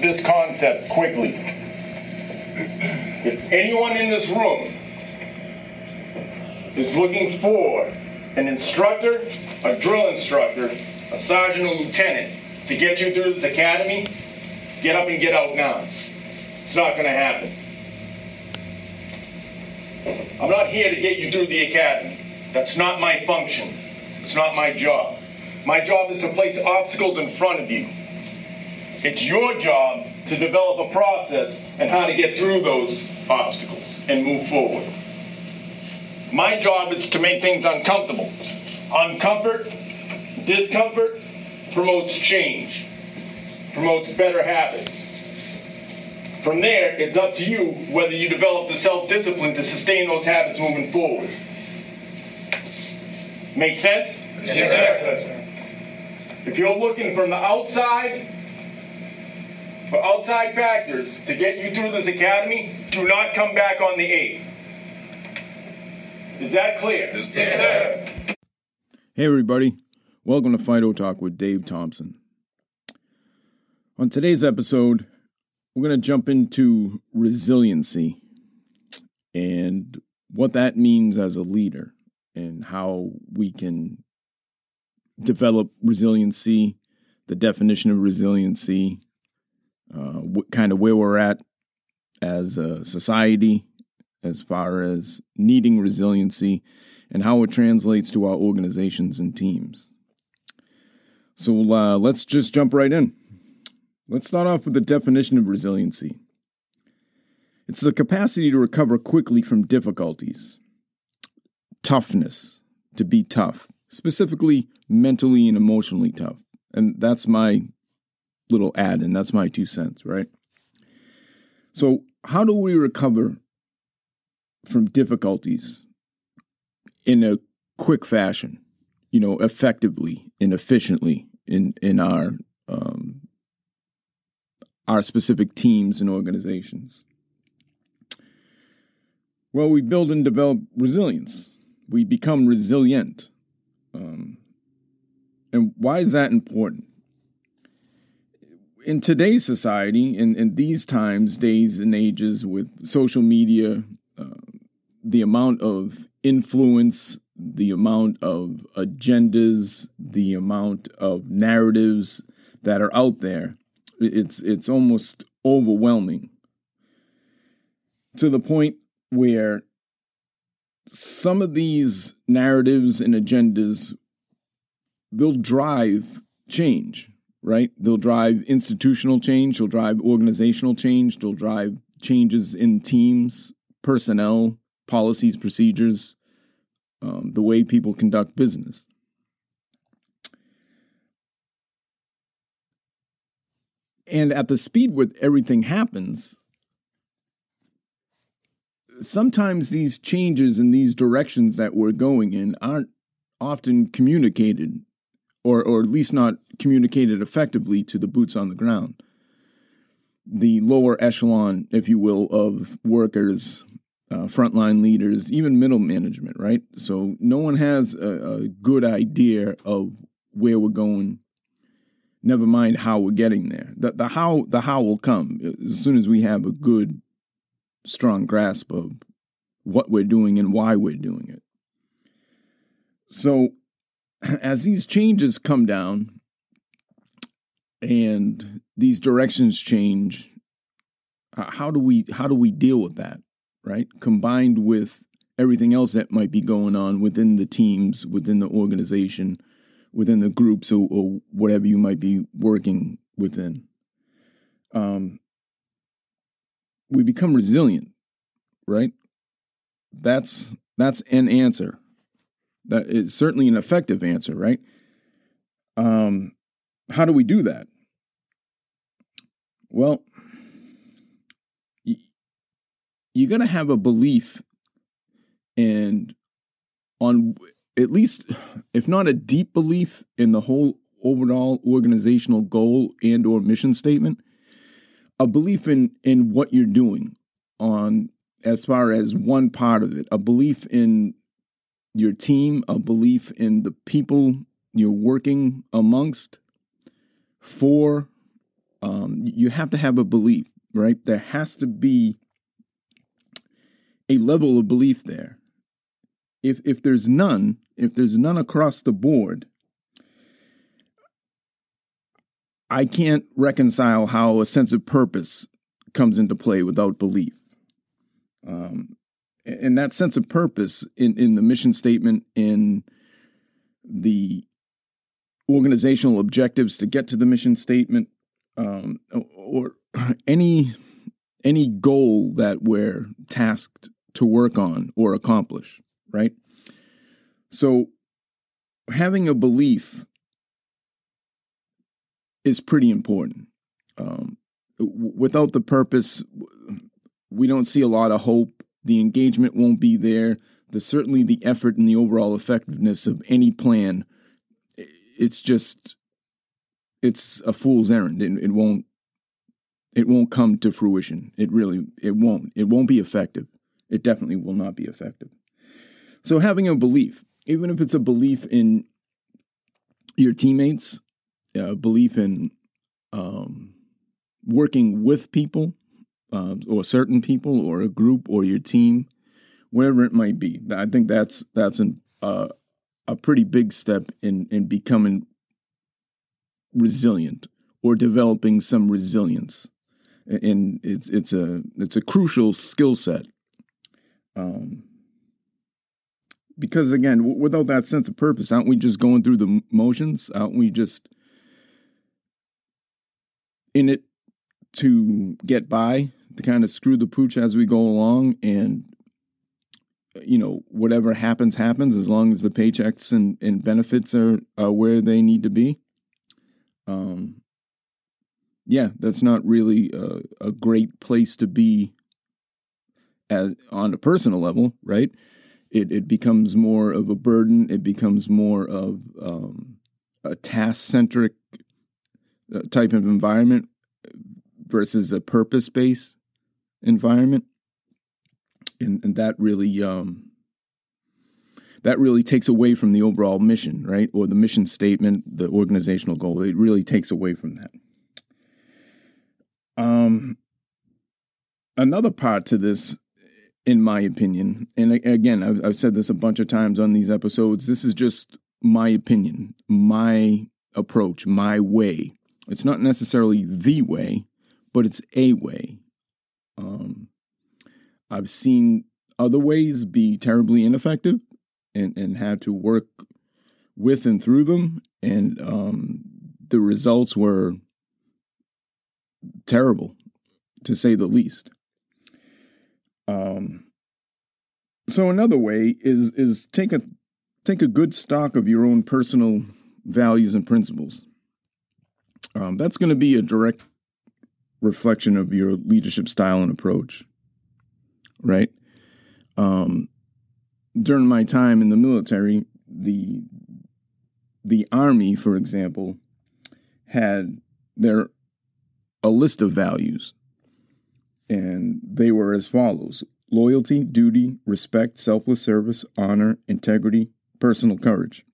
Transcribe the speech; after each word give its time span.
this 0.00 0.24
concept 0.24 0.88
quickly. 0.88 1.34
If 3.26 3.52
anyone 3.52 3.96
in 3.96 4.10
this 4.10 4.30
room 4.30 4.72
is 6.76 6.96
looking 6.96 7.38
for 7.38 7.84
an 8.36 8.48
instructor, 8.48 9.22
a 9.64 9.78
drill 9.78 10.08
instructor, 10.08 10.66
a 11.12 11.18
sergeant 11.18 11.66
or 11.66 11.74
lieutenant 11.74 12.34
to 12.66 12.76
get 12.76 13.00
you 13.00 13.12
through 13.14 13.34
this 13.34 13.44
academy, 13.44 14.06
get 14.80 14.96
up 14.96 15.08
and 15.08 15.20
get 15.20 15.34
out 15.34 15.54
now. 15.54 15.86
It's 16.66 16.76
not 16.76 16.92
going 16.92 17.04
to 17.04 17.10
happen. 17.10 17.52
I'm 20.40 20.50
not 20.50 20.68
here 20.68 20.94
to 20.94 21.00
get 21.00 21.18
you 21.18 21.30
through 21.30 21.46
the 21.46 21.66
academy. 21.66 22.18
That's 22.52 22.76
not 22.76 23.00
my 23.00 23.24
function. 23.26 23.68
It's 24.22 24.34
not 24.34 24.54
my 24.54 24.72
job. 24.72 25.18
My 25.66 25.84
job 25.84 26.10
is 26.10 26.20
to 26.20 26.28
place 26.28 26.62
obstacles 26.62 27.18
in 27.18 27.28
front 27.28 27.60
of 27.60 27.70
you. 27.70 27.88
It's 29.04 29.22
your 29.22 29.58
job 29.58 30.06
to 30.28 30.36
develop 30.38 30.88
a 30.88 30.92
process 30.92 31.62
and 31.78 31.90
how 31.90 32.06
to 32.06 32.14
get 32.14 32.38
through 32.38 32.62
those 32.62 33.06
obstacles 33.28 34.00
and 34.08 34.24
move 34.24 34.48
forward. 34.48 34.90
My 36.32 36.58
job 36.58 36.90
is 36.90 37.10
to 37.10 37.18
make 37.18 37.42
things 37.42 37.66
uncomfortable. 37.66 38.32
Uncomfort, 38.90 40.46
discomfort 40.46 41.20
promotes 41.74 42.16
change, 42.16 42.88
promotes 43.74 44.10
better 44.10 44.42
habits. 44.42 45.06
From 46.42 46.62
there, 46.62 46.98
it's 46.98 47.18
up 47.18 47.34
to 47.34 47.44
you 47.44 47.72
whether 47.92 48.12
you 48.12 48.30
develop 48.30 48.68
the 48.68 48.76
self 48.76 49.10
discipline 49.10 49.54
to 49.56 49.64
sustain 49.64 50.08
those 50.08 50.24
habits 50.24 50.58
moving 50.58 50.92
forward. 50.92 51.28
Make 53.54 53.76
sense? 53.76 54.26
Yes, 54.44 54.70
sir. 54.70 56.50
If 56.50 56.58
you're 56.58 56.78
looking 56.78 57.14
from 57.14 57.30
the 57.30 57.36
outside 57.36 58.28
for 59.94 60.04
outside 60.04 60.56
factors 60.56 61.20
to 61.20 61.36
get 61.36 61.56
you 61.58 61.72
through 61.72 61.92
this 61.92 62.08
academy, 62.08 62.74
do 62.90 63.06
not 63.06 63.32
come 63.32 63.54
back 63.54 63.80
on 63.80 63.96
the 63.96 64.10
8th. 64.10 64.40
Is 66.40 66.54
that 66.54 66.80
clear? 66.80 67.12
Yes, 67.14 67.32
sir. 67.32 68.04
Hey, 69.14 69.24
everybody. 69.24 69.76
Welcome 70.24 70.50
to 70.50 70.58
Fido 70.58 70.92
Talk 70.92 71.22
with 71.22 71.38
Dave 71.38 71.64
Thompson. 71.64 72.16
On 73.96 74.10
today's 74.10 74.42
episode, 74.42 75.06
we're 75.76 75.86
going 75.88 76.00
to 76.00 76.04
jump 76.04 76.28
into 76.28 77.00
resiliency 77.12 78.20
and 79.32 80.02
what 80.28 80.54
that 80.54 80.76
means 80.76 81.16
as 81.18 81.36
a 81.36 81.42
leader 81.42 81.94
and 82.34 82.64
how 82.64 83.10
we 83.32 83.52
can 83.52 84.02
develop 85.20 85.70
resiliency, 85.80 86.78
the 87.28 87.36
definition 87.36 87.92
of 87.92 87.98
resiliency, 87.98 88.98
uh, 89.92 90.20
what 90.20 90.50
kind 90.50 90.72
of 90.72 90.78
where 90.78 90.96
we're 90.96 91.18
at 91.18 91.40
as 92.22 92.56
a 92.56 92.84
society 92.84 93.64
as 94.22 94.42
far 94.42 94.82
as 94.82 95.20
needing 95.36 95.78
resiliency 95.78 96.62
and 97.10 97.22
how 97.22 97.42
it 97.42 97.50
translates 97.50 98.10
to 98.10 98.24
our 98.24 98.34
organizations 98.34 99.20
and 99.20 99.36
teams. 99.36 99.88
So 101.36 101.72
uh, 101.72 101.98
let's 101.98 102.24
just 102.24 102.54
jump 102.54 102.72
right 102.72 102.92
in. 102.92 103.14
Let's 104.08 104.28
start 104.28 104.46
off 104.46 104.64
with 104.64 104.74
the 104.74 104.80
definition 104.80 105.38
of 105.38 105.46
resiliency. 105.46 106.18
It's 107.68 107.80
the 107.80 107.92
capacity 107.92 108.50
to 108.50 108.58
recover 108.58 108.98
quickly 108.98 109.42
from 109.42 109.66
difficulties, 109.66 110.58
toughness, 111.82 112.60
to 112.96 113.04
be 113.04 113.22
tough, 113.22 113.68
specifically 113.88 114.68
mentally 114.88 115.48
and 115.48 115.56
emotionally 115.56 116.12
tough. 116.12 116.36
And 116.72 116.96
that's 116.98 117.26
my 117.26 117.62
little 118.54 118.72
add 118.76 119.02
in, 119.02 119.12
that's 119.12 119.32
my 119.32 119.48
two 119.48 119.66
cents, 119.66 120.06
right? 120.06 120.28
So, 121.72 122.04
how 122.26 122.44
do 122.44 122.54
we 122.54 122.74
recover 122.74 123.38
from 124.64 124.86
difficulties 124.86 125.82
in 127.04 127.24
a 127.24 127.38
quick 127.76 128.06
fashion, 128.06 128.60
you 129.10 129.20
know, 129.20 129.38
effectively 129.38 130.30
and 130.40 130.54
efficiently 130.54 131.26
in, 131.46 131.74
in 131.82 131.98
our 131.98 132.38
um, 132.68 133.22
our 134.86 135.02
specific 135.02 135.54
teams 135.54 136.00
and 136.00 136.08
organizations? 136.08 137.04
Well, 139.52 139.68
we 139.68 139.82
build 139.82 140.10
and 140.10 140.24
develop 140.24 140.58
resilience. 140.76 141.50
We 141.88 142.04
become 142.04 142.46
resilient. 142.46 143.30
Um, 143.92 144.38
and 145.52 145.72
why 145.76 145.98
is 145.98 146.12
that 146.12 146.32
important? 146.32 146.84
In 148.84 149.00
today's 149.00 149.46
society, 149.46 150.16
in, 150.18 150.36
in 150.36 150.56
these 150.56 150.84
times, 150.84 151.38
days, 151.38 151.78
and 151.78 151.94
ages 151.94 152.44
with 152.44 152.86
social 152.86 153.22
media, 153.22 153.82
uh, 154.18 154.34
the 155.02 155.22
amount 155.22 155.62
of 155.62 156.06
influence, 156.22 157.18
the 157.34 157.70
amount 157.70 158.22
of 158.22 158.66
agendas, 158.76 159.88
the 159.98 160.34
amount 160.34 160.88
of 160.98 161.30
narratives 161.30 162.22
that 162.62 162.82
are 162.82 162.94
out 162.94 163.20
there, 163.20 163.56
it's 164.00 164.42
it's 164.42 164.68
almost 164.68 165.24
overwhelming 165.46 166.28
to 168.18 168.28
the 168.28 168.38
point 168.38 168.76
where 169.08 169.62
some 170.88 171.40
of 171.40 171.54
these 171.54 172.14
narratives 172.28 173.00
and 173.00 173.14
agendas 173.14 173.94
they'll 175.10 175.32
drive 175.32 176.20
change 176.50 177.10
right? 177.44 177.70
They'll 177.78 177.98
drive 177.98 178.42
institutional 178.44 179.20
change 179.20 179.58
they'll 179.58 179.68
drive 179.68 180.00
organizational 180.00 180.74
change 180.74 181.18
they'll 181.18 181.34
drive 181.34 181.76
changes 182.00 182.54
in 182.54 182.80
teams 182.80 183.52
personnel 183.82 184.56
policies 184.88 185.36
procedures 185.36 186.16
um, 187.02 187.32
the 187.34 187.42
way 187.42 187.62
people 187.62 187.92
conduct 187.92 188.34
business. 188.34 188.84
And 194.06 194.32
at 194.32 194.48
the 194.48 194.56
speed 194.56 194.92
where 194.92 195.08
everything 195.20 195.64
happens 195.64 196.36
sometimes 199.00 199.70
these 199.70 199.98
changes 199.98 200.58
in 200.58 200.70
these 200.70 200.94
directions 200.94 201.56
that 201.56 201.74
we're 201.74 201.92
going 201.92 202.32
in 202.32 202.54
aren't 202.60 202.88
often 203.40 203.88
communicated 203.88 204.80
or 205.44 205.62
or 205.62 205.80
at 205.80 205.88
least 205.88 206.12
not 206.12 206.34
communicated 206.58 207.22
effectively 207.22 207.84
to 207.84 207.98
the 207.98 208.08
boots 208.08 208.34
on 208.34 208.48
the 208.48 208.54
ground. 208.54 208.94
The 210.26 210.60
lower 210.60 210.96
echelon 211.02 211.68
if 211.70 211.88
you 211.88 211.98
will 211.98 212.26
of 212.30 212.78
workers 212.82 213.64
uh, 214.10 214.26
frontline 214.26 214.82
leaders 214.82 215.30
even 215.30 215.58
middle 215.58 215.78
management 215.78 216.36
right? 216.38 216.62
So 216.76 217.16
no 217.20 217.38
one 217.38 217.56
has 217.56 217.94
a, 217.94 218.32
a 218.32 218.48
good 218.48 218.84
idea 218.84 219.54
of 219.64 219.92
where 220.32 220.58
we're 220.58 220.70
going. 220.70 221.20
Never 222.22 222.46
mind 222.46 222.78
how 222.78 222.98
we're 222.98 223.10
getting 223.10 223.50
there. 223.50 223.74
The, 223.76 223.92
the 223.92 224.08
how 224.08 224.46
the 224.48 224.62
how 224.62 224.80
will 224.80 224.98
come 224.98 225.40
as 225.64 225.78
soon 225.78 225.96
as 225.96 226.08
we 226.08 226.22
have 226.22 226.44
a 226.46 226.52
good 226.52 227.02
strong 227.86 228.24
grasp 228.24 228.72
of 228.72 228.92
what 229.62 229.90
we're 229.90 230.04
doing 230.04 230.38
and 230.38 230.52
why 230.52 230.76
we're 230.76 230.96
doing 230.96 231.28
it. 231.28 231.42
So, 233.08 233.50
as 234.42 234.62
these 234.62 234.86
changes 234.86 235.38
come 235.38 235.66
down 235.66 236.20
and 237.82 238.60
these 238.76 239.00
directions 239.00 239.58
change, 239.58 240.30
how 241.36 241.70
do 241.70 241.80
we 241.80 242.06
how 242.12 242.28
do 242.28 242.34
we 242.34 242.50
deal 242.50 242.78
with 242.78 242.96
that, 242.96 243.20
right? 243.64 243.88
Combined 244.00 244.58
with 244.58 245.02
everything 245.38 245.74
else 245.74 245.92
that 245.92 246.12
might 246.12 246.30
be 246.30 246.40
going 246.40 246.76
on 246.76 247.00
within 247.00 247.36
the 247.36 247.46
teams, 247.46 248.06
within 248.06 248.38
the 248.38 248.46
organization, 248.46 249.36
within 249.92 250.20
the 250.20 250.28
groups, 250.28 250.70
or, 250.70 250.86
or 250.90 251.20
whatever 251.30 251.66
you 251.66 251.76
might 251.76 251.98
be 251.98 252.26
working 252.32 252.98
within. 253.16 253.64
Um, 254.72 255.18
we 256.88 257.02
become 257.02 257.34
resilient, 257.34 257.88
right? 258.66 258.92
That's 259.92 260.54
that's 260.78 261.02
an 261.10 261.28
answer. 261.28 261.78
That 262.66 262.86
is 262.88 263.14
certainly 263.14 263.48
an 263.48 263.56
effective 263.56 264.02
answer, 264.02 264.34
right? 264.34 264.60
Um, 265.76 266.32
how 266.90 267.04
do 267.04 267.12
we 267.12 267.24
do 267.24 267.42
that? 267.42 267.66
Well, 269.68 270.02
you're 273.14 273.28
going 273.28 273.40
to 273.40 273.46
have 273.46 273.70
a 273.70 273.76
belief 273.76 274.42
and 275.56 276.14
on 277.00 277.36
at 277.78 277.90
least 277.90 278.24
if 278.72 278.88
not 278.88 279.06
a 279.06 279.12
deep 279.12 279.52
belief 279.52 280.04
in 280.18 280.32
the 280.32 280.42
whole 280.42 280.78
overall 281.02 281.60
organizational 281.66 282.40
goal 282.40 282.92
and 283.02 283.26
or 283.26 283.40
mission 283.40 283.74
statement 283.74 284.18
a 285.18 285.26
belief 285.26 285.68
in 285.68 285.92
in 286.02 286.32
what 286.32 286.52
you're 286.52 286.66
doing 286.66 287.16
on 287.60 288.10
as 288.44 288.64
far 288.64 288.92
as 288.92 289.14
one 289.14 289.48
part 289.50 289.82
of 289.82 289.96
it 289.96 290.06
a 290.10 290.18
belief 290.18 290.66
in 290.66 291.14
your 291.94 292.12
team 292.12 292.64
a 292.68 292.78
belief 292.78 293.30
in 293.32 293.62
the 293.62 293.70
people 293.70 294.44
you're 294.72 294.90
working 294.90 295.62
amongst 295.72 296.38
for 297.40 298.08
um, 298.82 299.22
you 299.24 299.50
have 299.50 299.70
to 299.70 299.76
have 299.78 299.96
a 299.96 300.04
belief, 300.04 300.48
right? 300.74 301.02
There 301.04 301.18
has 301.18 301.56
to 301.56 301.66
be 301.66 302.18
a 304.08 304.18
level 304.18 304.58
of 304.58 304.68
belief 304.68 305.04
there. 305.04 305.38
If 306.42 306.60
if 306.64 306.82
there's 306.82 307.08
none, 307.08 307.58
if 307.76 307.94
there's 307.94 308.18
none 308.18 308.36
across 308.36 308.82
the 308.82 308.92
board, 308.92 309.46
I 312.68 312.84
can't 312.84 313.24
reconcile 313.36 314.08
how 314.08 314.40
a 314.40 314.46
sense 314.46 314.72
of 314.72 314.84
purpose 314.84 315.46
comes 315.94 316.18
into 316.18 316.34
play 316.34 316.62
without 316.62 316.98
belief. 316.98 317.34
Um, 318.46 318.96
and 319.46 319.76
that 319.76 319.92
sense 319.92 320.16
of 320.16 320.28
purpose 320.28 320.84
in, 320.96 321.18
in 321.18 321.34
the 321.34 321.42
mission 321.42 321.72
statement, 321.72 322.24
in 322.34 322.84
the 323.84 324.44
organizational 325.50 326.18
objectives 326.18 326.78
to 326.78 326.86
get 326.86 327.06
to 327.08 327.16
the 327.16 327.26
mission 327.26 327.56
statement, 327.56 328.08
um, 328.56 329.00
or 329.36 329.72
any 330.26 330.74
any 331.44 331.68
goal 331.68 332.32
that 332.34 332.62
we're 332.62 333.06
tasked 333.28 333.90
to 334.14 334.24
work 334.24 334.56
on 334.56 334.90
or 334.96 335.12
accomplish, 335.12 335.80
right? 336.10 336.32
So 337.50 337.86
having 338.90 339.28
a 339.28 339.34
belief 339.34 340.06
is 342.44 342.60
pretty 342.60 342.90
important. 342.90 343.48
Um, 343.98 344.38
without 344.78 345.52
the 345.52 345.60
purpose, 345.60 346.22
we 347.30 347.46
don't 347.46 347.64
see 347.64 347.80
a 347.80 347.88
lot 347.88 348.10
of 348.10 348.22
hope. 348.22 348.63
The 348.84 349.00
engagement 349.00 349.56
won't 349.56 349.80
be 349.80 349.96
there. 349.96 350.38
The 350.70 350.80
certainly 350.80 351.22
the 351.22 351.44
effort 351.44 351.76
and 351.76 351.88
the 351.88 351.96
overall 351.96 352.34
effectiveness 352.34 353.06
of 353.06 353.22
any 353.28 353.50
plan. 353.50 354.04
It's 354.76 355.40
just, 355.40 355.96
it's 357.00 357.40
a 357.42 357.52
fool's 357.52 357.90
errand. 357.90 358.20
It, 358.22 358.32
it 358.42 358.52
won't, 358.52 358.84
it 359.94 360.08
won't 360.08 360.30
come 360.30 360.58
to 360.58 360.72
fruition. 360.72 361.32
It 361.36 361.52
really, 361.52 361.86
it 362.02 362.16
won't. 362.16 362.52
It 362.56 362.64
won't 362.64 362.88
be 362.88 362.98
effective. 362.98 363.46
It 363.88 364.02
definitely 364.02 364.36
will 364.36 364.54
not 364.54 364.74
be 364.74 364.84
effective. 364.84 365.28
So 366.24 366.40
having 366.40 366.66
a 366.66 366.74
belief, 366.74 367.24
even 367.46 367.70
if 367.70 367.80
it's 367.80 367.94
a 367.94 368.00
belief 368.00 368.44
in 368.46 368.84
your 370.16 370.32
teammates, 370.32 371.00
a 371.54 371.76
belief 371.76 372.18
in 372.18 372.50
um, 373.12 373.74
working 374.44 375.04
with 375.04 375.30
people, 375.30 375.74
uh, 376.32 376.56
or 376.68 376.84
certain 376.84 377.22
people, 377.22 377.60
or 377.60 377.80
a 377.80 377.88
group, 377.88 378.26
or 378.28 378.44
your 378.44 378.58
team, 378.58 379.06
whatever 379.70 380.04
it 380.04 380.12
might 380.12 380.38
be. 380.38 380.60
I 380.74 380.86
think 380.86 381.08
that's 381.08 381.44
that's 381.54 381.78
an, 381.78 382.00
uh, 382.22 382.48
a 383.06 383.16
pretty 383.16 383.44
big 383.44 383.72
step 383.72 384.10
in 384.22 384.46
in 384.50 384.66
becoming 384.66 385.26
resilient 386.72 387.46
or 387.82 387.94
developing 387.94 388.60
some 388.60 388.90
resilience, 388.90 389.68
and 390.26 390.80
it's 390.82 391.08
it's 391.08 391.32
a 391.32 391.62
it's 391.76 391.96
a 391.96 392.02
crucial 392.02 392.52
skill 392.52 392.94
set. 392.94 393.26
Um, 394.36 394.84
because 396.58 396.92
again, 396.92 397.18
w- 397.18 397.38
without 397.38 397.66
that 397.66 397.86
sense 397.86 398.08
of 398.08 398.16
purpose, 398.16 398.50
aren't 398.52 398.68
we 398.68 398.76
just 398.76 398.98
going 398.98 399.22
through 399.22 399.36
the 399.36 399.62
motions? 399.70 400.30
Aren't 400.30 400.56
we 400.56 400.70
just 400.70 401.08
in 403.74 403.88
it 403.88 404.02
to 404.76 405.36
get 405.44 405.68
by, 405.68 406.12
to 406.36 406.42
kind 406.42 406.64
of 406.64 406.70
screw 406.70 406.96
the 406.96 407.06
pooch 407.06 407.36
as 407.36 407.56
we 407.56 407.66
go 407.66 407.78
along, 407.78 408.36
and 408.42 408.84
you 410.22 410.38
know 410.38 410.62
whatever 410.68 411.14
happens 411.14 411.56
happens 411.56 411.96
as 411.96 412.08
long 412.08 412.32
as 412.32 412.42
the 412.42 412.50
paychecks 412.50 413.12
and, 413.12 413.36
and 413.40 413.64
benefits 413.64 414.14
are, 414.14 414.40
are 414.56 414.72
where 414.72 415.00
they 415.00 415.22
need 415.22 415.42
to 415.42 415.50
be. 415.50 415.78
Um, 416.86 417.42
yeah, 418.66 418.90
that's 418.98 419.22
not 419.22 419.44
really 419.44 419.90
a, 419.92 420.46
a 420.48 420.52
great 420.52 421.00
place 421.00 421.36
to 421.36 421.46
be 421.46 421.94
as, 423.28 423.52
on 423.70 423.92
a 423.92 423.98
personal 423.98 424.40
level, 424.40 424.74
right? 424.82 425.10
It 425.70 425.90
it 425.90 426.06
becomes 426.06 426.54
more 426.54 426.92
of 426.92 427.08
a 427.08 427.14
burden. 427.14 427.70
It 427.70 427.82
becomes 427.82 428.28
more 428.28 428.64
of 428.64 429.00
um, 429.20 429.76
a 430.22 430.36
task 430.36 430.82
centric 430.82 431.32
uh, 432.54 432.62
type 432.70 432.92
of 432.92 433.04
environment 433.04 433.68
versus 434.66 435.12
a 435.12 435.20
purpose 435.20 435.68
based 435.68 436.16
environment, 436.82 437.44
and, 438.80 439.04
and 439.04 439.16
that 439.16 439.34
really 439.38 439.82
um, 439.82 440.30
that 441.82 441.98
really 441.98 442.22
takes 442.22 442.48
away 442.48 442.74
from 442.74 442.92
the 442.92 443.02
overall 443.02 443.38
mission, 443.38 443.86
right, 443.86 444.10
or 444.12 444.26
the 444.26 444.34
mission 444.34 444.66
statement, 444.66 445.38
the 445.38 445.48
organizational 445.48 446.16
goal. 446.16 446.42
It 446.42 446.56
really 446.56 446.84
takes 446.84 447.10
away 447.10 447.34
from 447.34 447.56
that. 447.56 447.70
Um, 449.76 450.38
another 451.76 452.10
part 452.10 452.46
to 452.46 452.58
this 452.58 452.96
in 453.66 453.82
my 453.82 454.00
opinion. 454.00 454.68
And 454.76 454.92
again, 454.92 455.42
I've, 455.42 455.64
I've, 455.64 455.78
said 455.78 455.94
this 455.94 456.10
a 456.10 456.14
bunch 456.14 456.38
of 456.38 456.48
times 456.48 456.78
on 456.78 456.92
these 456.92 457.10
episodes. 457.10 457.66
This 457.66 457.84
is 457.84 457.94
just 457.94 458.36
my 458.62 458.88
opinion, 458.88 459.54
my 459.68 460.46
approach, 460.74 461.26
my 461.26 461.60
way. 461.60 462.12
It's 462.48 462.64
not 462.64 462.80
necessarily 462.80 463.44
the 463.46 463.82
way, 463.82 464.26
but 464.74 464.84
it's 464.84 465.00
a 465.16 465.32
way. 465.32 465.78
Um, 466.58 467.08
I've 468.10 468.28
seen 468.28 468.84
other 469.18 469.38
ways 469.38 469.86
be 469.86 470.18
terribly 470.18 470.64
ineffective 470.64 471.20
and, 471.74 471.96
and 471.96 472.18
had 472.18 472.42
to 472.42 472.52
work 472.52 472.88
with 473.76 474.04
and 474.04 474.22
through 474.22 474.44
them. 474.44 474.82
And 475.02 475.40
um, 475.40 476.00
the 476.46 476.60
results 476.60 477.16
were 477.16 477.54
terrible, 479.46 479.94
to 480.64 480.74
say 480.74 480.96
the 480.96 481.06
least. 481.06 481.48
Um, 483.06 483.66
so 484.88 485.08
another 485.08 485.38
way 485.38 485.76
is 485.80 486.10
is 486.14 486.46
take 486.46 486.72
a 486.72 486.80
take 487.44 487.62
a 487.62 487.66
good 487.66 487.94
stock 487.94 488.36
of 488.36 488.48
your 488.48 488.64
own 488.64 488.82
personal 488.82 489.42
values 489.84 490.34
and 490.34 490.46
principles. 490.46 491.02
Um, 492.34 492.56
that's 492.56 492.78
going 492.78 492.88
to 492.88 492.96
be 492.96 493.14
a 493.14 493.22
direct 493.22 493.66
reflection 494.64 495.16
of 495.16 495.32
your 495.32 495.52
leadership 495.52 496.08
style 496.08 496.42
and 496.42 496.50
approach, 496.50 497.04
right? 498.22 498.50
Um, 499.36 499.88
during 500.80 501.06
my 501.06 501.24
time 501.24 501.60
in 501.62 501.68
the 501.68 501.76
military, 501.76 502.46
the 502.68 503.22
the 504.44 504.66
army, 504.70 505.14
for 505.14 505.36
example, 505.36 505.96
had 506.88 507.40
their 507.76 508.10
a 509.02 509.08
list 509.08 509.40
of 509.40 509.52
values 509.52 510.14
and 511.28 511.80
they 511.82 512.10
were 512.10 512.34
as 512.34 512.46
follows 512.46 513.04
loyalty, 513.30 513.82
duty, 513.84 514.38
respect, 514.46 514.98
selfless 514.98 515.42
service, 515.42 515.84
honor, 515.96 516.38
integrity, 516.46 517.10
personal 517.40 517.76
courage. 517.76 518.24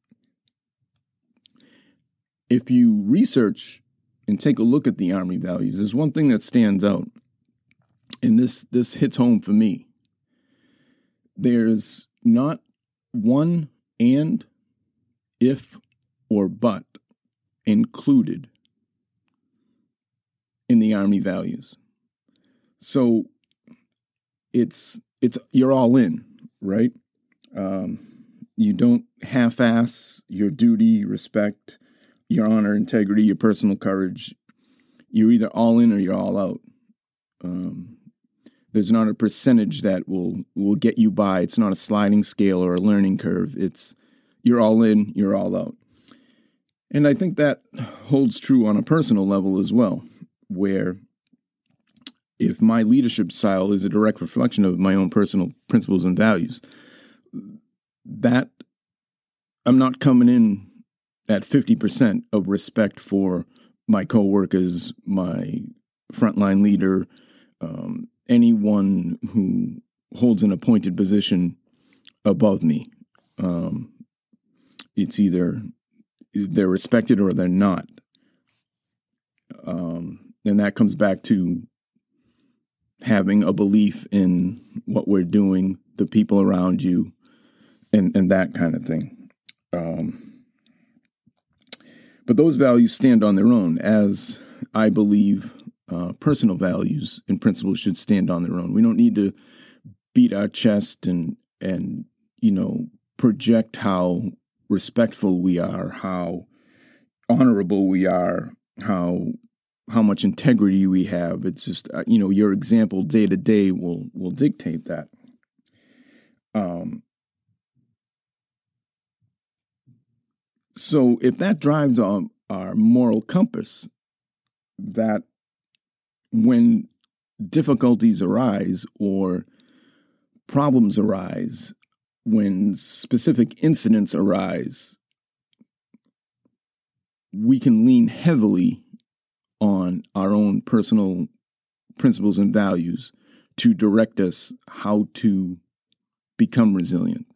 If 2.49 2.70
you 2.70 3.00
research 3.02 3.82
and 4.30 4.40
take 4.40 4.60
a 4.60 4.62
look 4.62 4.87
at 4.87 4.96
the 4.96 5.12
Army 5.12 5.37
values, 5.37 5.76
there's 5.76 5.94
one 5.94 6.12
thing 6.12 6.28
that 6.28 6.42
stands 6.42 6.84
out, 6.84 7.10
and 8.22 8.38
this, 8.38 8.64
this 8.70 8.94
hits 8.94 9.16
home 9.16 9.40
for 9.40 9.50
me. 9.50 9.88
There's 11.37 12.06
not 12.22 12.60
one 13.10 13.70
and, 13.99 14.44
if, 15.40 15.76
or 16.28 16.49
but 16.49 16.84
included 17.66 18.49
in 20.68 20.78
the 20.78 20.94
Army 20.94 21.18
values. 21.18 21.76
So 22.78 23.25
it's 24.52 25.00
it's 25.20 25.37
you're 25.50 25.72
all 25.72 25.96
in, 25.96 26.25
right? 26.60 26.92
Um, 27.54 27.99
you 28.56 28.72
don't 28.72 29.04
half-ass 29.22 30.22
your 30.28 30.50
duty, 30.50 31.04
respect, 31.04 31.78
your 32.30 32.46
honor, 32.46 32.75
integrity, 32.75 33.25
your 33.25 33.37
personal 33.37 33.76
courage. 33.76 34.34
You're 35.10 35.32
either 35.32 35.49
all 35.49 35.80
in 35.80 35.92
or 35.92 35.99
you're 35.99 36.14
all 36.14 36.38
out. 36.38 36.60
Um, 37.42 37.99
there's 38.72 38.92
not 38.92 39.08
a 39.08 39.14
percentage 39.14 39.82
that 39.82 40.08
will 40.08 40.44
will 40.54 40.76
get 40.76 40.96
you 40.96 41.10
by. 41.10 41.40
It's 41.40 41.58
not 41.58 41.72
a 41.72 41.76
sliding 41.76 42.22
scale 42.22 42.64
or 42.64 42.75
a 42.75 42.80
learning 42.80 43.18
curve. 43.18 43.54
It's 43.56 43.94
you're 44.44 44.60
all 44.60 44.82
in, 44.82 45.12
you're 45.16 45.37
all 45.37 45.56
out. 45.56 45.75
And 46.92 47.06
I 47.06 47.14
think 47.14 47.37
that 47.37 47.62
holds 48.06 48.38
true 48.38 48.66
on 48.66 48.76
a 48.76 48.82
personal 48.82 49.26
level 49.26 49.58
as 49.58 49.72
well, 49.72 50.04
where 50.49 50.99
if 52.38 52.60
my 52.60 52.82
leadership 52.82 53.32
style 53.32 53.72
is 53.72 53.84
a 53.84 53.88
direct 53.88 54.20
reflection 54.20 54.64
of 54.64 54.78
my 54.78 54.94
own 54.94 55.10
personal 55.10 55.50
principles 55.68 56.04
and 56.04 56.16
values, 56.16 56.62
that 58.04 58.50
I'm 59.66 59.78
not 59.78 59.99
coming 59.99 60.28
in 60.28 60.69
at 61.30 61.42
50% 61.42 62.25
of 62.32 62.49
respect 62.49 62.99
for 62.99 63.46
my 63.87 64.04
coworkers, 64.04 64.92
my 65.06 65.60
frontline 66.12 66.60
leader, 66.60 67.06
um, 67.60 68.08
anyone 68.28 69.16
who 69.32 69.80
holds 70.18 70.42
an 70.42 70.50
appointed 70.50 70.96
position 70.96 71.56
above 72.25 72.64
me. 72.64 72.87
Um, 73.38 73.92
it's 74.96 75.20
either 75.20 75.62
they're 76.34 76.66
respected 76.66 77.20
or 77.20 77.32
they're 77.32 77.46
not. 77.46 77.87
Um, 79.64 80.34
and 80.44 80.58
that 80.58 80.75
comes 80.75 80.96
back 80.96 81.22
to 81.25 81.62
having 83.02 83.44
a 83.44 83.52
belief 83.52 84.04
in 84.10 84.82
what 84.84 85.06
we're 85.06 85.22
doing, 85.22 85.78
the 85.94 86.06
people 86.06 86.40
around 86.40 86.82
you, 86.82 87.12
and 87.92 88.14
and 88.16 88.30
that 88.30 88.52
kind 88.52 88.75
of 88.75 88.84
thing. 88.84 89.30
Um, 89.72 90.29
but 92.30 92.37
those 92.37 92.54
values 92.54 92.94
stand 92.94 93.25
on 93.25 93.34
their 93.34 93.49
own, 93.49 93.76
as 93.78 94.38
I 94.72 94.88
believe 94.88 95.52
uh, 95.92 96.12
personal 96.20 96.54
values 96.54 97.20
and 97.26 97.40
principles 97.40 97.80
should 97.80 97.99
stand 97.99 98.30
on 98.30 98.44
their 98.44 98.52
own. 98.52 98.72
We 98.72 98.82
don't 98.82 98.96
need 98.96 99.16
to 99.16 99.32
beat 100.14 100.32
our 100.32 100.46
chest 100.46 101.08
and 101.08 101.38
and 101.60 102.04
you 102.38 102.52
know 102.52 102.87
project 103.16 103.75
how 103.78 104.22
respectful 104.68 105.42
we 105.42 105.58
are, 105.58 105.88
how 105.88 106.46
honorable 107.28 107.88
we 107.88 108.06
are, 108.06 108.52
how 108.84 109.32
how 109.90 110.00
much 110.00 110.22
integrity 110.22 110.87
we 110.87 111.06
have. 111.06 111.44
It's 111.44 111.64
just 111.64 111.88
uh, 111.92 112.04
you 112.06 112.20
know 112.20 112.30
your 112.30 112.52
example 112.52 113.02
day 113.02 113.26
to 113.26 113.37
day 113.37 113.72
will 113.72 114.04
will 114.14 114.30
dictate 114.30 114.84
that. 114.84 115.08
Um. 116.54 117.02
So 120.80 121.18
if 121.20 121.37
that 121.37 121.58
drives 121.58 121.99
our 121.99 122.22
our 122.49 122.75
moral 122.75 123.20
compass, 123.20 123.87
that 124.78 125.25
when 126.32 126.88
difficulties 127.46 128.22
arise 128.22 128.87
or 128.99 129.44
problems 130.46 130.99
arise, 130.99 131.75
when 132.25 132.76
specific 132.76 133.62
incidents 133.62 134.14
arise, 134.14 134.96
we 137.30 137.60
can 137.60 137.84
lean 137.84 138.08
heavily 138.08 138.82
on 139.60 140.02
our 140.14 140.32
own 140.32 140.62
personal 140.62 141.26
principles 141.99 142.38
and 142.38 142.54
values 142.54 143.12
to 143.58 143.75
direct 143.75 144.18
us 144.18 144.50
how 144.66 145.08
to 145.12 145.58
become 146.38 146.72
resilient, 146.75 147.26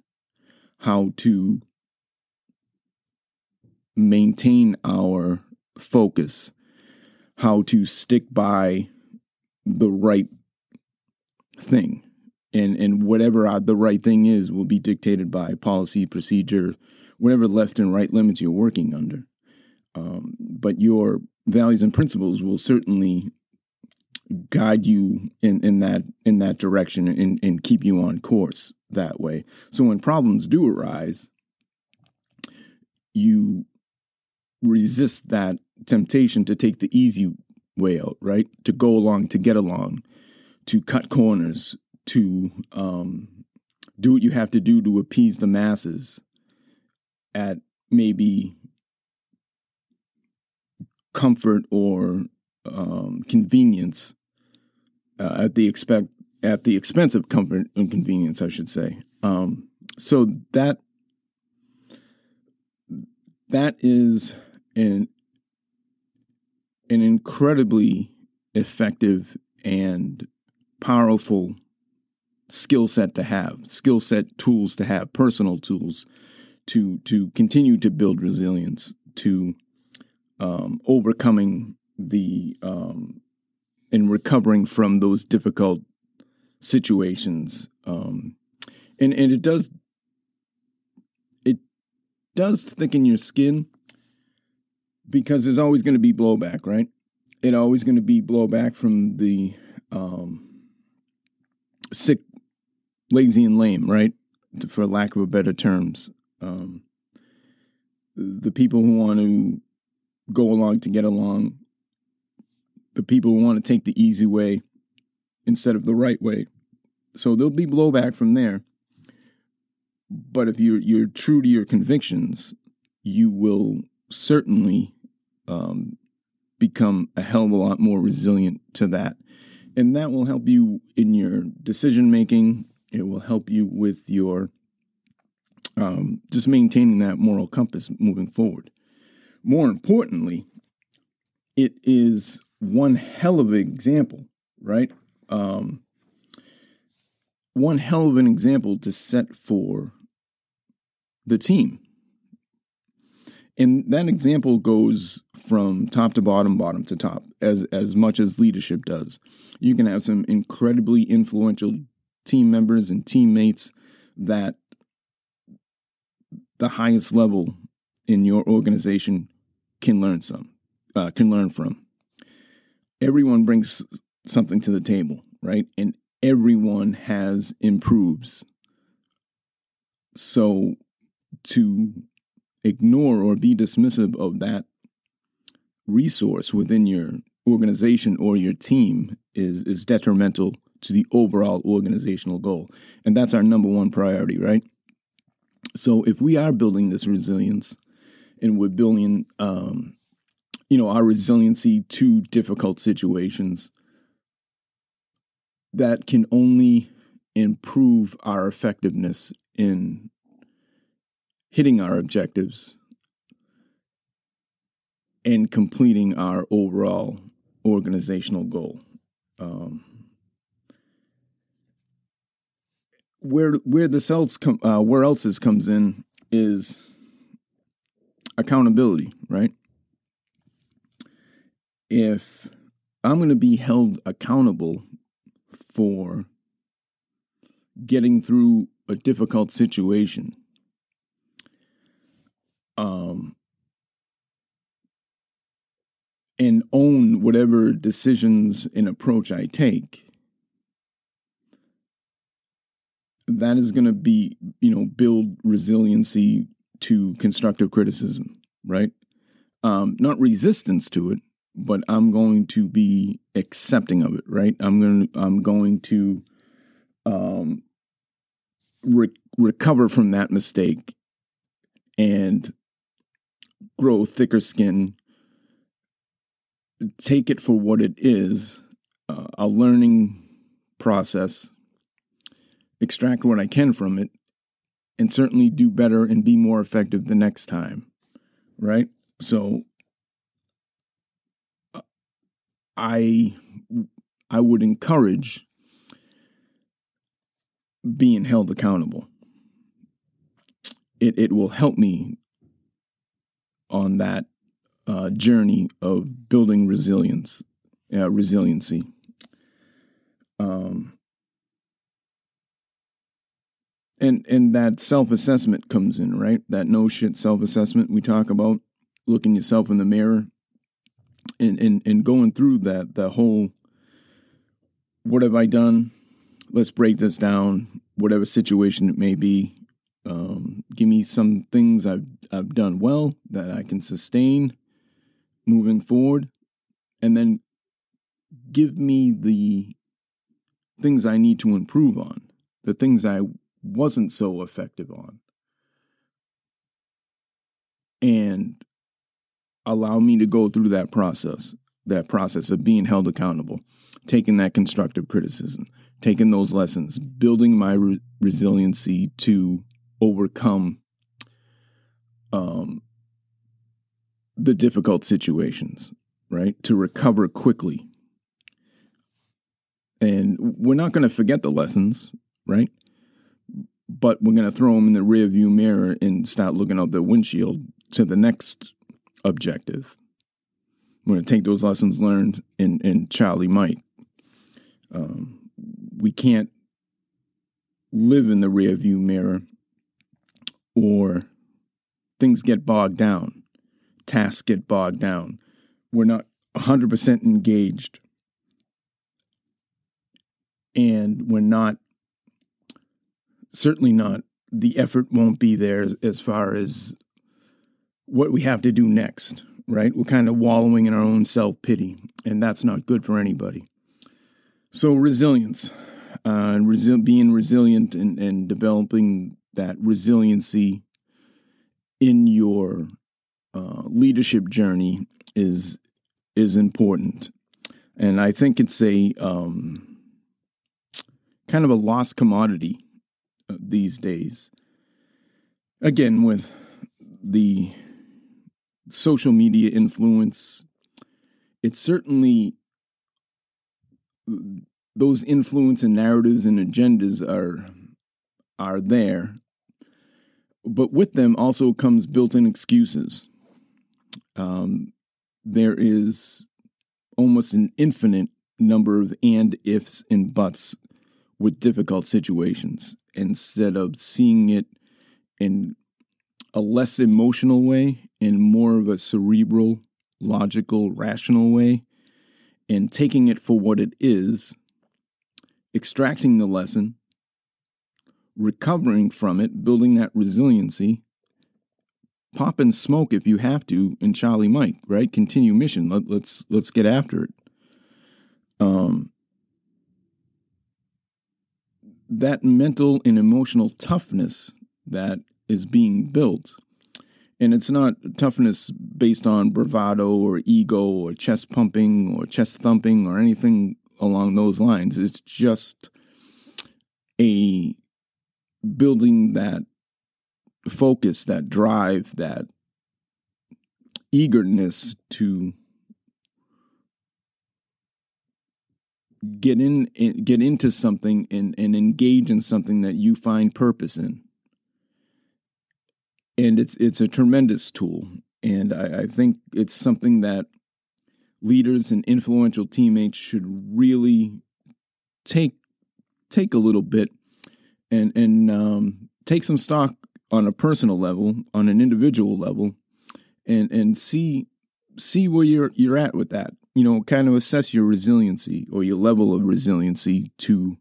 how 0.78 1.12
to 1.18 1.60
maintain 3.96 4.76
our 4.84 5.40
focus, 5.78 6.52
how 7.38 7.62
to 7.62 7.84
stick 7.84 8.24
by 8.30 8.88
the 9.64 9.90
right 9.90 10.28
thing. 11.58 12.02
And, 12.52 12.76
and 12.76 13.02
whatever 13.02 13.58
the 13.60 13.74
right 13.74 14.02
thing 14.02 14.26
is 14.26 14.52
will 14.52 14.64
be 14.64 14.78
dictated 14.78 15.30
by 15.30 15.54
policy, 15.54 16.06
procedure, 16.06 16.74
whatever 17.18 17.48
left 17.48 17.78
and 17.78 17.92
right 17.92 18.12
limits 18.12 18.40
you're 18.40 18.50
working 18.52 18.94
under. 18.94 19.24
Um, 19.96 20.34
but 20.38 20.80
your 20.80 21.20
values 21.46 21.82
and 21.82 21.92
principles 21.92 22.42
will 22.42 22.58
certainly 22.58 23.30
guide 24.50 24.86
you 24.86 25.30
in, 25.42 25.64
in 25.64 25.80
that 25.80 26.02
in 26.24 26.38
that 26.38 26.58
direction 26.58 27.08
and, 27.08 27.38
and 27.42 27.62
keep 27.62 27.84
you 27.84 28.02
on 28.02 28.20
course 28.20 28.72
that 28.90 29.20
way. 29.20 29.44
So 29.70 29.84
when 29.84 29.98
problems 29.98 30.46
do 30.46 30.66
arise, 30.66 31.30
you 33.12 33.66
resist 34.64 35.28
that 35.28 35.58
temptation 35.86 36.44
to 36.44 36.54
take 36.54 36.78
the 36.78 36.96
easy 36.96 37.32
way 37.76 38.00
out, 38.00 38.16
right? 38.20 38.46
To 38.64 38.72
go 38.72 38.88
along, 38.88 39.28
to 39.28 39.38
get 39.38 39.56
along, 39.56 40.02
to 40.66 40.80
cut 40.80 41.08
corners, 41.08 41.76
to 42.06 42.50
um, 42.72 43.28
do 43.98 44.12
what 44.12 44.22
you 44.22 44.30
have 44.30 44.50
to 44.52 44.60
do 44.60 44.82
to 44.82 44.98
appease 44.98 45.38
the 45.38 45.46
masses 45.46 46.20
at 47.34 47.58
maybe 47.90 48.54
comfort 51.12 51.62
or 51.70 52.24
um, 52.66 53.22
convenience 53.28 54.14
uh, 55.18 55.36
at 55.44 55.54
the 55.54 55.68
expect 55.68 56.08
at 56.42 56.64
the 56.64 56.76
expense 56.76 57.14
of 57.14 57.28
comfort 57.28 57.68
and 57.74 57.90
convenience, 57.90 58.42
I 58.42 58.48
should 58.48 58.70
say. 58.70 58.98
Um, 59.22 59.68
so 59.98 60.26
that 60.52 60.78
that 63.48 63.76
is 63.80 64.34
an 64.76 65.08
an 66.90 67.00
incredibly 67.00 68.10
effective 68.54 69.36
and 69.64 70.26
powerful 70.80 71.54
skill 72.48 72.86
set 72.86 73.14
to 73.14 73.22
have, 73.22 73.60
skill 73.64 74.00
set 74.00 74.36
tools 74.36 74.76
to 74.76 74.84
have, 74.84 75.12
personal 75.12 75.58
tools 75.58 76.06
to 76.66 76.98
to 76.98 77.30
continue 77.30 77.76
to 77.78 77.90
build 77.90 78.20
resilience, 78.20 78.94
to 79.16 79.54
um, 80.40 80.80
overcoming 80.86 81.76
the 81.98 82.56
um, 82.62 83.20
and 83.92 84.10
recovering 84.10 84.66
from 84.66 85.00
those 85.00 85.24
difficult 85.24 85.80
situations. 86.60 87.68
Um, 87.86 88.36
and 88.98 89.12
and 89.12 89.32
it 89.32 89.42
does 89.42 89.70
it 91.44 91.58
does 92.34 92.62
thicken 92.62 93.04
your 93.04 93.16
skin 93.16 93.66
because 95.08 95.44
there's 95.44 95.58
always 95.58 95.82
going 95.82 95.94
to 95.94 96.00
be 96.00 96.12
blowback, 96.12 96.66
right? 96.66 96.88
It 97.42 97.54
always 97.54 97.84
going 97.84 97.96
to 97.96 98.02
be 98.02 98.22
blowback 98.22 98.74
from 98.74 99.16
the 99.18 99.54
um, 99.92 100.62
sick, 101.92 102.20
lazy, 103.10 103.44
and 103.44 103.58
lame, 103.58 103.90
right? 103.90 104.12
For 104.68 104.86
lack 104.86 105.16
of 105.16 105.22
a 105.22 105.26
better 105.26 105.52
terms, 105.52 106.10
um, 106.40 106.82
the 108.16 108.52
people 108.52 108.80
who 108.80 108.96
want 108.96 109.18
to 109.18 109.60
go 110.32 110.50
along 110.50 110.80
to 110.80 110.88
get 110.88 111.04
along, 111.04 111.58
the 112.94 113.02
people 113.02 113.32
who 113.32 113.44
want 113.44 113.62
to 113.62 113.72
take 113.72 113.84
the 113.84 114.00
easy 114.00 114.26
way 114.26 114.62
instead 115.44 115.76
of 115.76 115.84
the 115.84 115.94
right 115.94 116.20
way. 116.22 116.46
So 117.16 117.34
there'll 117.34 117.50
be 117.50 117.66
blowback 117.66 118.14
from 118.14 118.34
there. 118.34 118.62
But 120.10 120.48
if 120.48 120.60
you're 120.60 120.78
you're 120.78 121.06
true 121.06 121.42
to 121.42 121.48
your 121.48 121.64
convictions, 121.64 122.54
you 123.02 123.30
will 123.30 123.82
certainly 124.10 124.93
um, 125.46 125.98
become 126.58 127.08
a 127.16 127.22
hell 127.22 127.44
of 127.44 127.50
a 127.50 127.56
lot 127.56 127.78
more 127.78 128.00
resilient 128.00 128.60
to 128.74 128.86
that. 128.88 129.16
And 129.76 129.94
that 129.96 130.12
will 130.12 130.26
help 130.26 130.46
you 130.46 130.80
in 130.96 131.14
your 131.14 131.42
decision 131.62 132.10
making. 132.10 132.66
It 132.92 133.08
will 133.08 133.20
help 133.20 133.50
you 133.50 133.68
with 133.70 134.08
your 134.08 134.50
um, 135.76 136.20
just 136.30 136.46
maintaining 136.46 137.00
that 137.00 137.18
moral 137.18 137.48
compass 137.48 137.90
moving 137.98 138.28
forward. 138.28 138.70
More 139.42 139.68
importantly, 139.68 140.46
it 141.56 141.72
is 141.82 142.40
one 142.60 142.96
hell 142.96 143.40
of 143.40 143.52
an 143.52 143.58
example, 143.58 144.26
right? 144.60 144.90
Um, 145.28 145.82
one 147.52 147.78
hell 147.78 148.08
of 148.08 148.16
an 148.16 148.26
example 148.26 148.78
to 148.78 148.92
set 148.92 149.34
for 149.34 149.92
the 151.26 151.38
team. 151.38 151.80
And 153.56 153.84
that 153.88 154.08
example 154.08 154.58
goes 154.58 155.20
from 155.48 155.88
top 155.88 156.14
to 156.14 156.22
bottom, 156.22 156.58
bottom 156.58 156.84
to 156.86 156.96
top, 156.96 157.24
as 157.40 157.64
as 157.70 157.94
much 157.94 158.18
as 158.18 158.38
leadership 158.38 158.84
does. 158.84 159.20
You 159.60 159.76
can 159.76 159.86
have 159.86 160.02
some 160.02 160.24
incredibly 160.26 161.04
influential 161.04 161.78
team 162.24 162.50
members 162.50 162.90
and 162.90 163.06
teammates 163.06 163.70
that 164.16 164.56
the 166.58 166.70
highest 166.70 167.12
level 167.12 167.54
in 168.06 168.24
your 168.24 168.44
organization 168.48 169.28
can 169.80 170.00
learn 170.00 170.20
some, 170.20 170.50
uh, 170.96 171.10
can 171.10 171.30
learn 171.30 171.50
from. 171.50 171.86
Everyone 173.00 173.44
brings 173.44 173.82
something 174.26 174.60
to 174.62 174.70
the 174.70 174.80
table, 174.80 175.20
right? 175.42 175.66
And 175.76 175.94
everyone 176.22 176.94
has 176.94 177.54
improves. 177.60 178.44
So 180.16 180.74
to 181.44 181.92
ignore 182.64 183.22
or 183.22 183.36
be 183.36 183.54
dismissive 183.54 184.18
of 184.18 184.38
that 184.40 184.64
resource 185.86 186.54
within 186.54 186.86
your 186.86 187.12
organization 187.46 188.16
or 188.18 188.36
your 188.36 188.54
team 188.54 189.16
is 189.34 189.62
is 189.62 189.84
detrimental 189.84 190.54
to 190.80 190.92
the 190.92 191.06
overall 191.12 191.62
organizational 191.64 192.38
goal. 192.38 192.68
And 193.04 193.16
that's 193.16 193.34
our 193.34 193.42
number 193.42 193.68
one 193.68 193.90
priority, 193.90 194.38
right? 194.38 194.62
So 195.76 196.02
if 196.04 196.20
we 196.20 196.36
are 196.36 196.52
building 196.52 196.90
this 196.90 197.06
resilience 197.06 197.76
and 198.40 198.58
we're 198.58 198.68
building 198.68 199.26
um, 199.38 199.94
you 200.68 200.78
know, 200.78 200.88
our 200.88 201.04
resiliency 201.04 201.82
to 201.82 202.22
difficult 202.22 202.80
situations, 202.80 203.70
that 205.72 206.06
can 206.06 206.26
only 206.30 206.90
improve 207.34 208.16
our 208.22 208.46
effectiveness 208.46 209.32
in 209.56 210.10
hitting 211.54 211.80
our 211.80 211.98
objectives 211.98 212.74
and 215.24 215.52
completing 215.52 216.12
our 216.18 216.46
overall 216.50 217.20
organizational 217.64 218.42
goal. 218.42 218.80
Um, 219.38 219.84
where 223.20 223.52
where 223.64 223.86
this 223.86 224.10
else 224.10 224.36
com- 224.36 224.58
uh, 224.64 224.80
where 224.80 225.04
else 225.04 225.22
this 225.22 225.38
comes 225.38 225.68
in 225.68 226.02
is 226.32 226.98
accountability, 228.36 229.12
right? 229.28 229.52
If 231.88 232.48
I'm 233.04 233.18
going 233.18 233.28
to 233.28 233.36
be 233.36 233.58
held 233.58 234.00
accountable 234.04 234.82
for 235.72 236.24
getting 237.86 238.20
through 238.22 238.66
a 238.88 238.96
difficult 238.96 239.52
situation. 239.52 240.36
Um, 242.76 243.36
and 246.38 246.64
own 246.72 247.22
whatever 247.22 247.72
decisions 247.72 248.66
and 248.74 248.88
approach 248.88 249.30
I 249.30 249.46
take. 249.46 250.10
That 253.26 253.56
is 253.56 253.72
going 253.72 253.84
to 253.84 253.92
be, 253.92 254.36
you 254.60 254.74
know, 254.74 254.84
build 254.84 255.36
resiliency 255.42 256.48
to 256.80 257.14
constructive 257.14 257.70
criticism, 257.70 258.42
right? 258.66 258.90
Um, 259.62 259.96
not 259.98 260.20
resistance 260.20 260.90
to 260.90 261.10
it, 261.10 261.20
but 261.54 261.80
I'm 261.88 262.10
going 262.10 262.46
to 262.48 262.68
be 262.68 263.20
accepting 263.34 264.02
of 264.02 264.14
it, 264.14 264.24
right? 264.26 264.56
I'm 264.60 264.80
going 264.80 265.08
to, 265.08 265.18
I'm 265.18 265.42
going 265.42 265.80
to 265.80 266.22
um, 267.06 267.62
re- 268.82 269.14
recover 269.38 269.88
from 269.88 270.10
that 270.10 270.30
mistake 270.30 270.94
and 271.96 272.52
grow 273.78 274.04
thicker 274.04 274.40
skin. 274.40 274.94
Take 277.00 277.30
it 277.30 277.40
for 277.40 277.58
what 277.58 277.80
it 277.80 277.94
is, 277.96 278.62
uh, 279.08 279.28
a 279.38 279.46
learning 279.46 280.22
process. 280.78 281.50
Extract 282.80 283.24
what 283.24 283.40
I 283.40 283.46
can 283.46 283.72
from 283.72 283.98
it, 283.98 284.10
and 284.98 285.12
certainly 285.12 285.48
do 285.48 285.70
better 285.70 286.04
and 286.04 286.24
be 286.24 286.36
more 286.36 286.60
effective 286.60 287.06
the 287.06 287.14
next 287.14 287.46
time, 287.46 287.86
right? 288.58 288.88
So 289.20 289.62
I 292.76 293.36
I 294.30 294.40
would 294.40 294.62
encourage 294.62 295.46
being 297.96 298.24
held 298.24 298.50
accountable. 298.50 299.08
It 301.00 301.18
it 301.18 301.32
will 301.32 301.50
help 301.50 301.78
me 301.78 302.18
on 303.74 303.98
that 303.98 304.24
uh, 304.86 305.10
journey 305.10 305.68
of 305.82 306.28
building 306.28 306.66
resilience, 306.66 307.42
uh, 307.92 308.10
resiliency. 308.10 308.84
Um, 310.38 310.96
and 314.00 314.24
and 314.28 314.54
that 314.54 314.80
self 314.80 315.10
assessment 315.10 315.68
comes 315.68 315.98
in, 315.98 316.18
right? 316.18 316.40
That 316.48 316.66
no 316.66 316.88
shit 316.88 317.16
self 317.16 317.42
assessment 317.42 317.90
we 317.90 318.00
talk 318.00 318.30
about, 318.30 318.60
looking 319.06 319.34
yourself 319.34 319.70
in 319.70 319.78
the 319.78 319.84
mirror 319.84 320.26
and, 321.38 321.58
and, 321.60 321.82
and 321.84 322.04
going 322.04 322.32
through 322.32 322.58
that, 322.58 322.94
the 322.94 323.10
whole, 323.10 323.50
what 325.02 325.22
have 325.22 325.34
I 325.34 325.46
done? 325.46 325.90
Let's 326.50 326.70
break 326.70 326.98
this 326.98 327.16
down, 327.16 327.80
whatever 327.96 328.24
situation 328.24 328.88
it 328.88 328.98
may 328.98 329.14
be. 329.14 329.56
Um, 330.06 330.64
give 330.74 330.88
me 330.88 331.02
some 331.02 331.46
things 331.50 331.86
I've, 331.86 332.04
I've 332.30 332.54
done 332.54 332.78
well 332.78 333.14
that 333.30 333.50
I 333.50 333.62
can 333.62 333.80
sustain 333.80 334.56
moving 335.46 335.80
forward. 335.80 336.28
And 337.00 337.16
then 337.16 337.40
give 338.52 338.76
me 338.76 339.12
the 339.12 339.76
things 340.80 341.06
I 341.06 341.16
need 341.16 341.38
to 341.40 341.54
improve 341.54 341.98
on, 341.98 342.22
the 342.64 342.74
things 342.74 343.04
I 343.04 343.20
wasn't 343.62 344.12
so 344.12 344.42
effective 344.42 344.90
on. 344.90 345.20
And 348.02 348.62
allow 349.64 349.98
me 349.98 350.18
to 350.18 350.26
go 350.26 350.48
through 350.48 350.68
that 350.70 350.90
process, 350.90 351.54
that 351.86 352.08
process 352.08 352.50
of 352.50 352.64
being 352.64 352.84
held 352.84 353.08
accountable, 353.08 353.60
taking 354.06 354.36
that 354.36 354.52
constructive 354.52 355.08
criticism, 355.08 355.66
taking 356.00 356.30
those 356.30 356.52
lessons, 356.52 356.98
building 356.98 357.56
my 357.56 357.72
re- 357.72 358.00
resiliency 358.20 359.10
to 359.18 359.64
overcome 360.04 360.78
um, 362.32 362.82
the 364.36 364.54
difficult 364.54 365.04
situations, 365.04 365.92
right? 366.30 366.60
To 366.64 366.74
recover 366.74 367.28
quickly. 367.28 367.86
And 370.00 370.36
we're 370.38 370.74
not 370.74 370.92
going 370.92 371.08
to 371.08 371.14
forget 371.14 371.42
the 371.42 371.50
lessons, 371.50 372.12
right? 372.46 372.70
But 373.88 374.20
we're 374.20 374.34
going 374.34 374.50
to 374.50 374.56
throw 374.56 374.74
them 374.74 374.88
in 374.88 374.92
the 374.92 375.00
rearview 375.00 375.50
mirror 375.50 375.96
and 376.02 376.28
start 376.28 376.54
looking 376.54 376.78
out 376.78 376.90
the 376.90 377.02
windshield 377.02 377.62
to 377.92 378.04
the 378.04 378.16
next 378.16 378.74
objective. 379.24 379.96
We're 381.06 381.16
going 381.16 381.24
to 381.24 381.34
take 381.34 381.44
those 381.44 381.62
lessons 381.62 381.98
learned 381.98 382.42
in, 382.58 382.80
in 382.80 383.08
Charlie 383.08 383.48
Mike. 383.48 383.78
Um, 384.92 385.50
we 385.96 386.12
can't 386.12 386.50
live 387.92 388.28
in 388.28 388.40
the 388.40 388.48
rearview 388.48 388.98
mirror 388.98 389.42
or 390.74 391.22
things 392.20 392.42
get 392.42 392.66
bogged 392.66 392.96
down, 392.96 393.42
tasks 394.06 394.42
get 394.42 394.66
bogged 394.66 395.00
down. 395.00 395.38
We're 395.92 396.04
not 396.04 396.26
100% 396.56 397.22
engaged. 397.22 398.00
And 400.76 401.30
we're 401.30 401.40
not, 401.40 401.76
certainly 403.52 403.92
not, 403.92 404.22
the 404.50 404.78
effort 404.78 405.06
won't 405.10 405.38
be 405.38 405.56
there 405.56 405.86
as, 406.02 406.20
far 406.20 406.54
as 406.54 406.94
what 408.06 408.32
we 408.32 408.42
have 408.42 408.62
to 408.62 408.72
do 408.72 408.86
next, 408.88 409.42
right? 409.66 409.94
We're 409.94 410.04
kind 410.04 410.28
of 410.28 410.36
wallowing 410.36 410.86
in 410.86 410.94
our 410.94 411.00
own 411.00 411.24
self 411.24 411.56
pity, 411.62 411.98
and 412.24 412.42
that's 412.42 412.64
not 412.64 412.86
good 412.86 413.04
for 413.04 413.18
anybody. 413.18 413.68
So, 414.72 414.94
resilience, 414.94 415.70
uh, 416.24 416.54
and 416.54 416.66
resi- 416.66 417.04
being 417.04 417.32
resilient 417.32 417.94
and, 417.94 418.18
and 418.18 418.48
developing 418.48 419.36
that 419.54 419.76
resiliency 419.80 420.82
in 422.00 422.26
your 422.26 422.88
uh, 423.54 423.82
leadership 423.86 424.48
journey 424.48 425.06
is 425.34 425.78
is 426.36 426.56
important, 426.56 427.30
and 427.96 428.20
I 428.20 428.32
think 428.32 428.58
it's 428.58 428.82
a 428.82 429.14
um, 429.20 429.98
kind 431.48 431.64
of 431.64 431.70
a 431.70 431.74
lost 431.76 432.16
commodity 432.16 432.84
uh, 433.48 433.56
these 433.60 433.98
days. 433.98 434.50
Again, 435.80 436.22
with 436.22 436.50
the 437.00 437.72
social 438.88 439.32
media 439.32 439.70
influence, 439.70 440.64
it's 441.62 441.80
certainly 441.80 442.54
those 444.96 445.22
influence 445.24 445.82
and 445.82 445.94
narratives 445.94 446.46
and 446.46 446.58
agendas 446.58 447.20
are 447.20 447.70
are 448.58 448.80
there, 448.80 449.36
but 450.64 450.92
with 450.92 451.12
them 451.12 451.36
also 451.36 451.72
comes 451.72 452.06
built-in 452.06 452.46
excuses. 452.46 453.28
Um, 454.36 454.92
there 455.44 455.74
is 455.74 456.46
almost 457.16 457.52
an 457.52 457.72
infinite 457.76 458.28
number 458.58 459.00
of 459.00 459.14
and 459.22 459.56
ifs 459.64 460.02
and 460.10 460.32
buts 460.32 460.74
with 461.38 461.60
difficult 461.60 462.06
situations 462.06 462.96
instead 463.14 463.76
of 463.76 463.96
seeing 463.98 464.48
it 464.48 464.66
in 465.38 465.76
a 466.52 466.60
less 466.60 466.98
emotional 466.98 467.62
way 467.62 468.08
in 468.20 468.40
more 468.40 468.78
of 468.78 468.88
a 468.88 468.96
cerebral, 468.96 469.80
logical, 470.20 470.92
rational 470.92 471.50
way, 471.50 471.82
and 472.68 472.92
taking 472.92 473.28
it 473.28 473.40
for 473.40 473.58
what 473.58 473.80
it 473.80 473.94
is, 474.00 474.54
extracting 475.74 476.38
the 476.38 476.46
lesson, 476.46 476.94
recovering 478.36 479.10
from 479.10 479.40
it, 479.40 479.64
building 479.64 479.94
that 479.94 480.10
resiliency, 480.14 481.02
pop 482.34 482.58
and 482.58 482.74
smoke 482.74 483.12
if 483.12 483.26
you 483.26 483.38
have 483.38 483.66
to 483.66 483.96
in 484.00 484.12
Charlie 484.12 484.48
Mike, 484.48 484.76
right? 484.86 485.12
Continue 485.12 485.54
mission. 485.54 485.88
Let, 485.88 486.08
let's 486.08 486.44
let's 486.50 486.70
get 486.70 486.86
after 486.86 487.24
it. 487.24 487.34
Um 488.60 489.10
that 492.08 492.44
mental 492.44 493.00
and 493.04 493.18
emotional 493.18 493.70
toughness 493.70 494.52
that 494.86 495.20
is 495.48 495.66
being 495.66 496.10
built. 496.10 496.54
And 497.40 497.52
it's 497.52 497.70
not 497.70 497.94
toughness 498.16 498.70
based 498.70 499.26
on 499.26 499.50
bravado 499.50 500.10
or 500.10 500.40
ego 500.44 500.84
or 500.84 501.14
chest 501.14 501.50
pumping 501.50 502.16
or 502.16 502.26
chest 502.26 502.56
thumping 502.56 503.06
or 503.06 503.18
anything 503.18 503.76
along 504.00 504.34
those 504.34 504.60
lines. 504.60 504.98
It's 504.98 505.20
just 505.20 505.90
a 507.20 507.74
building 508.76 509.32
that 509.34 509.62
focus, 510.68 511.24
that 511.24 511.48
drive, 511.48 512.16
that 512.16 512.46
eagerness 514.12 514.94
to 515.10 515.52
get 519.40 519.60
in 519.60 519.84
get 520.24 520.42
into 520.42 520.70
something 520.70 521.26
and, 521.30 521.54
and 521.56 521.74
engage 521.74 522.30
in 522.30 522.40
something 522.40 522.82
that 522.82 522.94
you 522.94 523.14
find 523.14 523.54
purpose 523.54 523.96
in. 523.96 524.22
And 526.36 526.58
it's 526.58 526.76
it's 526.76 527.00
a 527.00 527.08
tremendous 527.08 527.70
tool, 527.70 528.08
and 528.42 528.72
I, 528.72 529.02
I 529.02 529.06
think 529.06 529.38
it's 529.52 529.74
something 529.74 530.20
that 530.22 530.46
leaders 531.40 531.90
and 531.90 532.04
influential 532.06 532.66
teammates 532.66 533.18
should 533.18 533.44
really 533.46 534.40
take 535.24 535.56
take 536.30 536.54
a 536.54 536.58
little 536.58 536.82
bit 536.82 537.10
and 537.90 538.16
and 538.16 538.50
um, 538.50 539.08
take 539.24 539.44
some 539.44 539.58
stock 539.58 539.94
on 540.30 540.46
a 540.46 540.52
personal 540.52 540.98
level, 540.98 541.36
on 541.52 541.68
an 541.68 541.80
individual 541.80 542.38
level, 542.38 542.74
and 543.46 543.70
and 543.70 543.96
see 543.96 544.46
see 544.98 545.28
where 545.28 545.44
you're 545.44 545.72
you're 545.74 545.98
at 545.98 546.14
with 546.14 546.30
that. 546.30 546.54
You 546.74 546.82
know, 546.82 547.02
kind 547.02 547.28
of 547.28 547.34
assess 547.34 547.72
your 547.72 547.84
resiliency 547.84 548.66
or 548.72 548.82
your 548.82 548.96
level 548.96 549.34
of 549.34 549.44
resiliency 549.44 550.32
to 550.38 550.76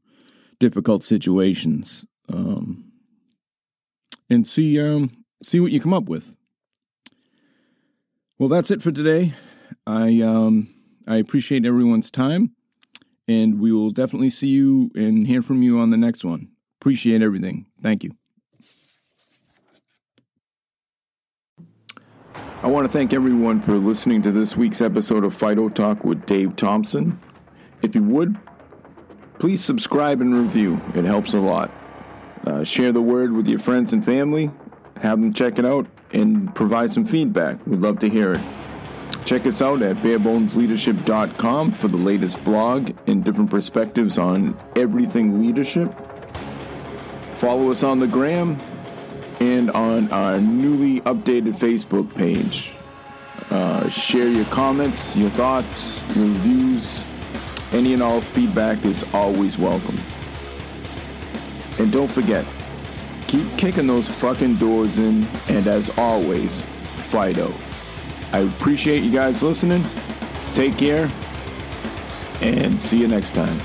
difficult 0.59 1.03
situations, 1.03 2.05
um, 2.29 2.85
and 4.29 4.47
see 4.47 4.79
um, 4.79 5.11
see 5.43 5.59
what 5.59 5.71
you 5.71 5.79
come 5.79 5.93
up 5.93 6.05
with. 6.05 6.35
Well, 8.39 8.49
that's 8.49 8.71
it 8.71 8.81
for 8.81 8.91
today. 8.91 9.33
I 9.85 10.21
um, 10.21 10.69
I 11.07 11.17
appreciate 11.17 11.65
everyone's 11.65 12.09
time, 12.09 12.55
and 13.27 13.59
we 13.59 13.71
will 13.71 13.91
definitely 13.91 14.29
see 14.29 14.47
you 14.47 14.91
and 14.95 15.27
hear 15.27 15.41
from 15.41 15.61
you 15.61 15.79
on 15.79 15.91
the 15.91 15.97
next 15.97 16.25
one. 16.25 16.52
Appreciate 16.83 17.21
everything. 17.21 17.65
Thank 17.81 18.03
you. 18.03 18.11
I 22.61 22.67
want 22.67 22.85
to 22.85 22.91
thank 22.91 23.13
everyone 23.13 23.61
for 23.61 23.75
listening 23.77 24.21
to 24.23 24.33
this 24.33 24.57
week's 24.57 24.81
episode 24.81 25.23
of 25.23 25.33
Fido 25.33 25.69
Talk 25.69 26.03
with 26.03 26.25
Dave 26.25 26.57
Thompson. 26.57 27.21
If 27.81 27.95
you 27.95 28.03
would, 28.03 28.37
please 29.39 29.63
subscribe 29.63 30.19
and 30.19 30.35
review. 30.35 30.81
It 30.93 31.05
helps 31.05 31.33
a 31.33 31.39
lot. 31.39 31.71
Uh, 32.45 32.65
share 32.65 32.91
the 32.91 33.01
word 33.01 33.31
with 33.31 33.47
your 33.47 33.59
friends 33.59 33.93
and 33.93 34.03
family. 34.03 34.51
Have 34.97 35.21
them 35.21 35.31
check 35.31 35.59
it 35.59 35.65
out 35.65 35.87
and 36.11 36.53
provide 36.53 36.91
some 36.91 37.05
feedback. 37.05 37.65
We'd 37.65 37.79
love 37.79 37.99
to 37.99 38.09
hear 38.09 38.33
it. 38.33 38.41
Check 39.23 39.47
us 39.47 39.61
out 39.61 39.81
at 39.81 39.95
barebonesleadership.com 39.97 41.71
for 41.71 41.87
the 41.87 41.95
latest 41.95 42.43
blog 42.43 42.91
and 43.07 43.23
different 43.23 43.49
perspectives 43.51 44.17
on 44.17 44.59
everything 44.75 45.41
leadership. 45.41 45.97
Follow 47.43 47.71
us 47.71 47.83
on 47.83 47.99
the 47.99 48.07
gram 48.07 48.57
and 49.41 49.69
on 49.71 50.09
our 50.13 50.39
newly 50.39 51.01
updated 51.01 51.53
Facebook 51.55 52.15
page. 52.15 52.71
Uh, 53.49 53.89
share 53.89 54.29
your 54.29 54.45
comments, 54.45 55.17
your 55.17 55.29
thoughts, 55.31 56.01
your 56.15 56.27
views. 56.27 57.05
Any 57.73 57.91
and 57.91 58.01
all 58.01 58.21
feedback 58.21 58.85
is 58.85 59.03
always 59.13 59.57
welcome. 59.57 59.99
And 61.79 61.91
don't 61.91 62.09
forget, 62.09 62.45
keep 63.27 63.45
kicking 63.57 63.87
those 63.87 64.07
fucking 64.07 64.55
doors 64.55 64.97
in, 64.97 65.27
and 65.49 65.67
as 65.67 65.89
always, 65.97 66.65
Fido. 66.95 67.53
I 68.31 68.39
appreciate 68.39 69.03
you 69.03 69.11
guys 69.11 69.43
listening. 69.43 69.83
Take 70.53 70.77
care, 70.77 71.11
and 72.39 72.81
see 72.81 72.99
you 72.99 73.09
next 73.09 73.33
time. 73.33 73.59